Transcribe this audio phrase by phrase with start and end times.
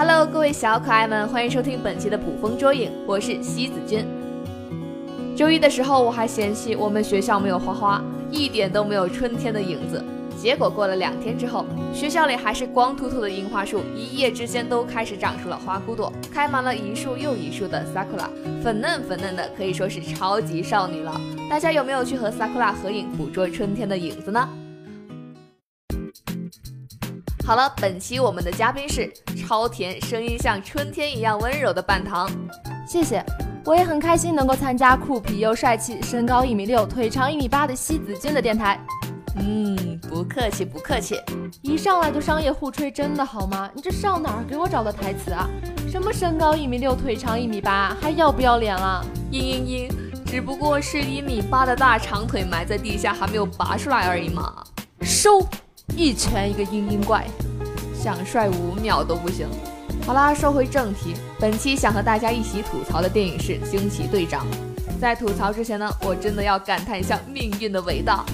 [0.00, 4.06] Hello，各位小可爱们，欢迎收听本期的捕风捉影，我是西子君。
[5.36, 8.00] 周一的时候，我还嫌弃我们学校没有花花，
[8.30, 10.00] 一点都没有春天的影子。
[10.40, 18.28] 结果过了两天之后，学校里还是光秃秃的樱花树，一夜之间都开始长出了花骨朵，开满了一树又一树的 sakura，
[18.62, 21.20] 粉嫩粉嫩的，可以说是超级少女了。
[21.50, 24.48] 大家有没有去和 sakura 合影，捕捉春天的影子呢？
[27.48, 32.30] 好了，本期我们的嘉宾是超甜，声音像春天一样温柔的半糖。
[32.86, 33.24] 谢谢，
[33.64, 38.78] 我也很开心能够参加酷皮又帅气、身高一米六、腿长一米八的西子君的电台。
[39.36, 41.18] 嗯，不客气，不客气。
[41.62, 43.70] 一上来就商业互吹，真的好吗？
[43.72, 45.48] 你这上哪儿给我找的台词啊？
[45.90, 49.02] 什么身高一米六，腿长一米八，还要不要脸了？
[49.32, 49.90] 嘤嘤嘤，
[50.26, 54.52] 只不过是一米八的大长腿埋在地下，还没有拔出来而已嘛。
[55.00, 55.40] 收，
[55.96, 57.26] 一拳一个嘤嘤怪，
[57.94, 59.48] 想帅五秒都不行。
[60.06, 64.46] 好啦，说回正题，本期想和大家一起吐槽的电影是《惊奇队长》。
[65.00, 68.24] 在吐槽之前呢，我真的要感叹一下命运的伟大。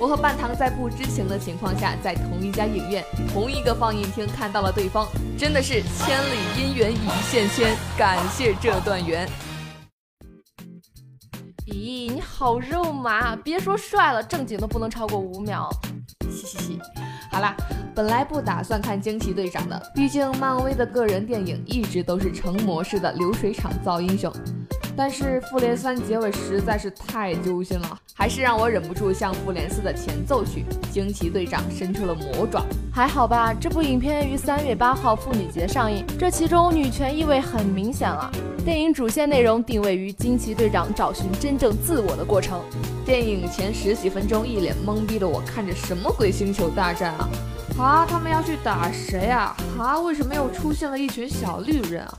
[0.00, 5.06] 我和半糖在不知情的情况下，在同一家影院、同一个放映厅看到了对方，
[5.38, 9.28] 真的是千里姻缘一线牵，感谢这段缘。
[11.66, 15.70] 咦，你好肉麻，别说帅了，正经都不能超过五秒。
[16.34, 16.78] 嘻嘻嘻，
[17.30, 17.54] 好啦，
[17.94, 24.32] 本来不打算看惊奇队长的，毕竟漫威的个人电影一直都是成模式的流水厂造英雄。
[24.96, 32.64] 但是复联三结尾实在是太揪心了，还是让我忍不住向复联四的前奏曲《惊奇队长》伸出了魔爪。
[32.92, 38.30] 还好吧，这部影片于三月八号妇女节上映，这其中女权意味很明显了。
[38.64, 42.60] 电影主线内容定位于惊奇队长找寻真正自我的过程。
[43.04, 47.28] 电影前十几分钟，一脸懵逼的我看着什么鬼星球大战啊？
[47.76, 49.56] 啊，他们要去打谁啊？
[49.78, 52.14] 啊，为什么又出现了一群小绿人啊？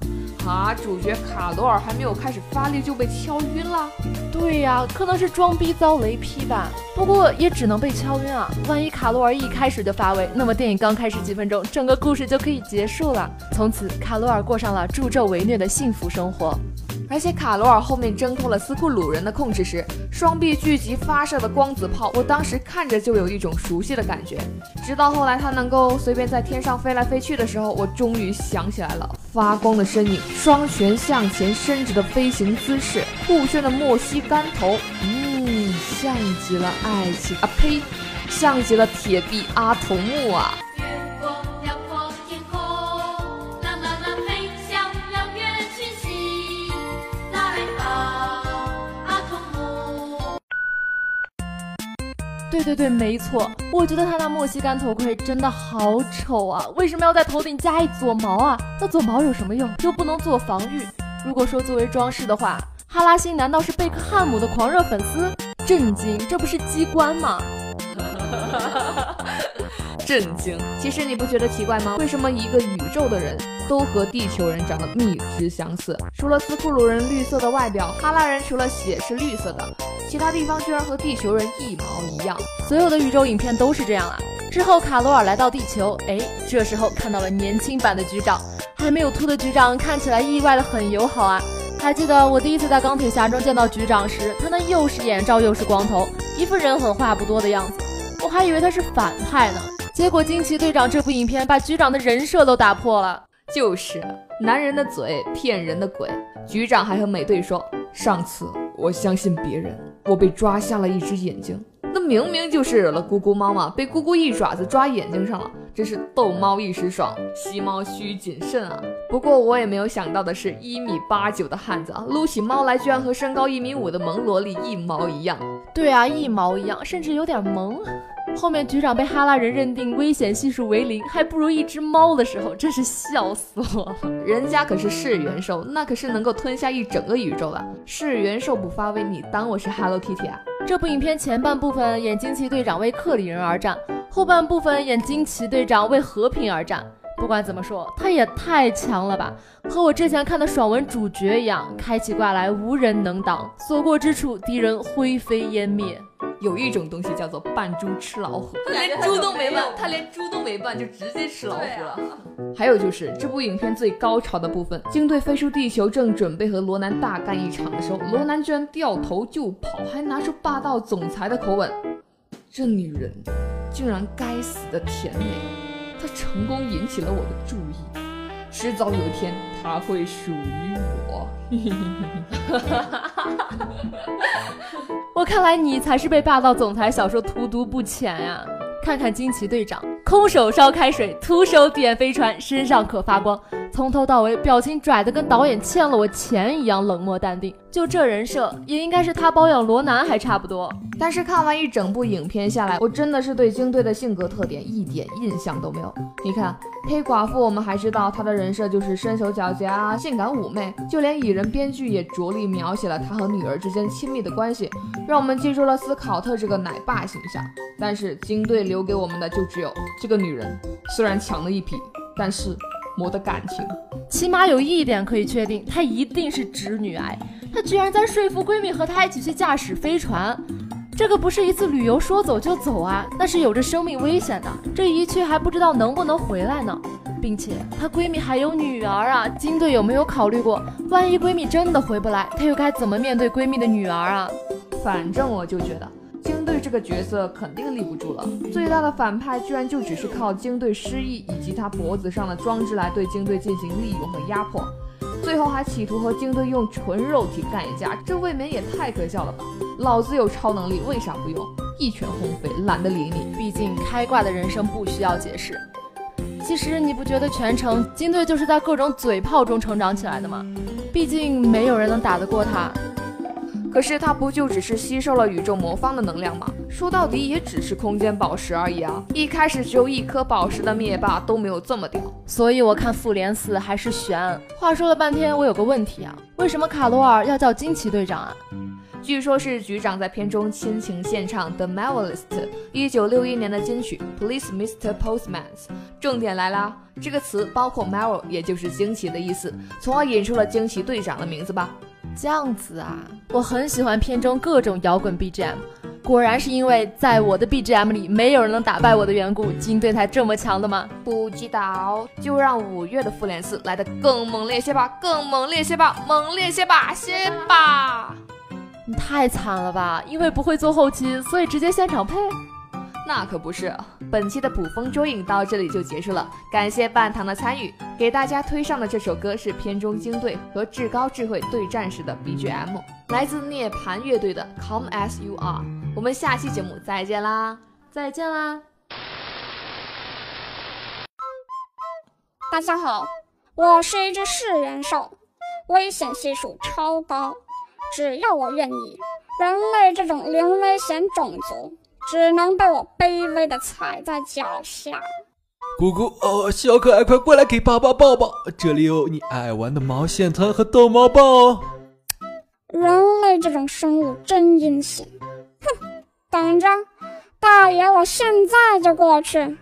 [0.46, 3.90] 啊，主角卡罗尔还没有开始发力就被敲晕了。
[4.34, 6.68] 对呀，可能是装逼遭雷劈吧。
[6.94, 8.52] 不过也只能被敲晕啊。
[8.68, 13.30] 万一卡罗尔一开始就发威，那么电影刚开始几分钟，整个故事就可以结束了。
[13.54, 16.54] 从此，卡罗尔过上了助纣为虐的幸福生活。
[17.08, 24.40] 而且卡罗尔后面挣脱了斯库鲁人的控制时，双臂聚集发射的光子炮，我当时看着就有一种熟悉的感觉。
[24.84, 29.08] 直到后来他它能够随便在天上飞来飞去的时候，我终于想起来了。
[29.32, 36.16] 发光的身影，双拳向前伸直的飞行姿势，酷炫的莫西干头，嗯，像
[36.48, 37.80] 极了爱情啊呸，
[38.28, 40.56] 像极了铁臂阿童木啊。
[52.52, 56.66] 对对对，没错，我觉得他那莫西干头盔真的好丑啊！
[56.76, 58.58] 为什么要在头顶加一撮毛啊？
[58.80, 59.70] 那撮毛有什么用？
[59.84, 60.88] 又不能做防御。
[61.26, 62.58] 如果说作为装饰的话，
[62.88, 65.30] 哈拉星难道是贝克汉姆的狂热粉丝？
[65.66, 67.42] 震惊，这不是机关吗？
[70.06, 70.58] 震惊！
[70.80, 71.96] 其实你不觉得奇怪吗？
[71.98, 73.36] 为什么一个宇宙的人
[73.68, 75.98] 都和地球人长得密之相似？
[76.18, 79.66] 除了斯库鲁人绿色的外表，哈拉人除了血是绿色的。
[80.10, 82.38] 其他地方居然和地球人一毛一样，
[82.70, 84.18] 所有的宇宙影片都是这样啊。
[84.52, 86.18] 之后卡罗尔来到地球，哎，
[86.48, 88.40] 这时候看到了年轻版的局长，
[88.76, 91.42] 还没有秃的局长看起来意外的很友好啊。
[91.80, 97.74] 还记得我第一次在钢铁侠中见到局长时，他那又是眼罩又是光头，一副人狠话不多的样子，
[98.24, 99.60] 我还以为他是反派呢。
[99.94, 103.22] 结果惊奇队长这部影片把局长的人设都打破了，
[103.54, 104.02] 就是
[104.42, 106.10] 男人的嘴骗人的鬼。
[106.48, 107.64] 局长还和美队说，
[107.94, 108.46] 上次。
[108.78, 118.84] 我相信别人，我被抓瞎了一只眼睛，那明明就是惹了咕咕猫嘛，被咕咕一爪子抓眼睛上了，真是逗猫一时爽，吸猫需谨慎啊。
[119.10, 125.38] 不过我也没有想到的是，一米八九的汉子啊，撸起猫来居然和身高一米五的萌萝莉一毛一样。
[125.74, 127.80] 对啊，一毛一样，甚至有点萌。
[128.36, 133.96] 后面局长被哈拉人认定危险系数为零，还不如一只猫的时候，真是笑死我了。
[134.26, 137.66] 人家可是噬元兽，那可是能够吞下一整个宇宙的。
[137.86, 140.40] 噬元兽不发威，你当我是 Hello Kitty 啊？
[140.68, 143.78] 这部影片前半部分演惊奇队长为克里人而战，
[144.10, 146.86] 后半部分演惊奇队长为和平而战。
[147.18, 149.34] 不管怎么说，他也太强了吧！
[149.70, 155.98] 和我之前看的爽文主角一样，开起挂来无人能挡，所过之处敌人灰飞烟灭。
[156.40, 162.00] 有一种东西叫做扮猪吃老虎，他连猪都没扮，他连猪都没扮就直接吃老虎了。
[162.56, 171.72] 还有就是这部影片最高潮的部分，鲸队飞出地球，正准备和罗南大干一场的时候，罗南居然掉头就跑，还拿出霸道总裁的口吻。
[172.50, 173.12] 这女人
[173.72, 175.26] 竟然该死的甜美，
[176.02, 178.05] 她成功引起了我的注意。
[178.58, 180.74] 迟早有一天他会属于
[181.10, 181.28] 我。
[185.14, 188.46] 我看来你才是被霸道总裁小说荼毒不浅呀！
[188.82, 193.38] 看看惊奇队长，空手烧开水，徒手点飞船，身上可发光。
[193.76, 197.54] 从头到尾，表情拽得跟导演欠了我钱一样冷漠淡定。
[197.70, 200.72] 就这人设，也应该是他包养罗南还差不多。
[200.98, 205.94] 但是看完一整部影片下来，我真的是对京队的性格特点一点印象都没有。
[206.24, 206.56] 你看，
[206.88, 210.74] 黑寡妇，我们还知道她的人设就是身手矫捷啊，性感妩媚。
[210.90, 214.70] 就连蚁人编剧也着力描写了她和女儿之间亲密的关系，
[215.06, 217.44] 让我们记住了斯考特这个奶爸形象。
[217.78, 219.70] 但是京队留给我们的就只有
[220.02, 220.58] 这个女人，
[220.96, 221.76] 虽然强了一匹，
[222.16, 222.56] 但是。
[222.98, 223.66] 没得感情，
[224.10, 227.18] 起码有一点可以确定，她一定是直女癌。
[227.54, 230.38] 她居然在说服闺蜜和她一起去驾驶飞船，
[230.98, 234.48] 这个不是一次旅游说走就走啊，那是有着生命危险的。
[234.74, 236.78] 这一去还不知道能不能回来呢，
[237.22, 239.28] 并且她闺蜜还有女儿啊。
[239.28, 244.30] 金队有没有考虑过，万一闺蜜真的回不来，她又该怎么面对闺蜜的女儿啊？
[244.84, 245.92] 反正我就觉得。
[246.76, 254.62] 这个角色肯定立不住了，最大的反派居然就只是靠京队失忆以及他脖子上的装置来对京队进行利用和压迫，
[255.24, 259.46] 最后还企图和京队用纯肉体干一架，这未免也太可笑了吧！
[259.80, 261.46] 老子有超能力，为啥不用？
[261.80, 263.34] 一拳轰飞，懒得理你。
[263.38, 265.58] 毕竟开挂的人生不需要解释。
[266.46, 270.46] 其实你不觉得全程京队就是在各种嘴炮中成长起来的吗？
[270.92, 272.70] 毕竟没有人能打得过他。
[273.72, 276.50] 可是他不就只是吸收了宇宙魔方的能量吗？
[276.76, 279.02] 说到底也只是空间宝石而已啊！
[279.14, 284.38] 一开始只有一颗宝石的灭霸都没有这么屌，所以我看复联四还是悬。
[284.58, 288.36] 话说了半天，我有个问题啊，为什么卡罗尔要叫惊奇队长啊？
[289.02, 292.20] 据说是局长在片中亲情献唱《The Marvelous》
[292.74, 294.94] 一九六一年的金曲《Please Mr.
[294.94, 295.44] Postman》。
[296.02, 301.70] 重点来啦，这个词包括 Marvel，也就是惊奇的意思，从而引出了惊奇队长的名字吧。
[302.18, 302.98] 这样子啊，
[303.32, 305.56] 我很喜欢片中各种摇滚 BGM，
[306.06, 310.88] 果然是因为在我的 BGM 里没有人能打败我的缘故，金队才这么强的吗？
[311.04, 318.14] 不知道，就让五月的复联四来的更猛烈些吧，更猛烈些吧，猛烈些吧，先吧！
[318.86, 322.16] 你太惨了吧，因为不会做后期，所以直接现场配。
[323.08, 323.76] 那可不是，
[324.12, 335.64] 本期的捕风捉影到这里就结束了，感谢半糖的参与，给大家推上的这首歌是片中精队和至高智慧对战时的 BGM，来自涅槃乐队的 Come as You Are，
[335.96, 337.58] 我们下期节目再见啦，
[337.90, 338.62] 再见啦！
[342.52, 343.06] 大家好，
[343.56, 345.10] 我是一只噬元兽，
[345.68, 347.34] 危险系数超高，
[347.96, 348.98] 只要我愿意，
[349.40, 351.74] 人类这种零危险种族。
[352.12, 355.02] 只能被我卑微的踩在脚下。
[355.80, 361.64] 姑姑，哦，小可爱，快过来给爸爸抱抱，这里有你爱玩的毛线团和逗猫棒哦。
[362.68, 365.28] 人类这种生物真阴险，哼！
[366.36, 366.68] 等着，
[367.40, 369.58] 大爷，我现在就过去。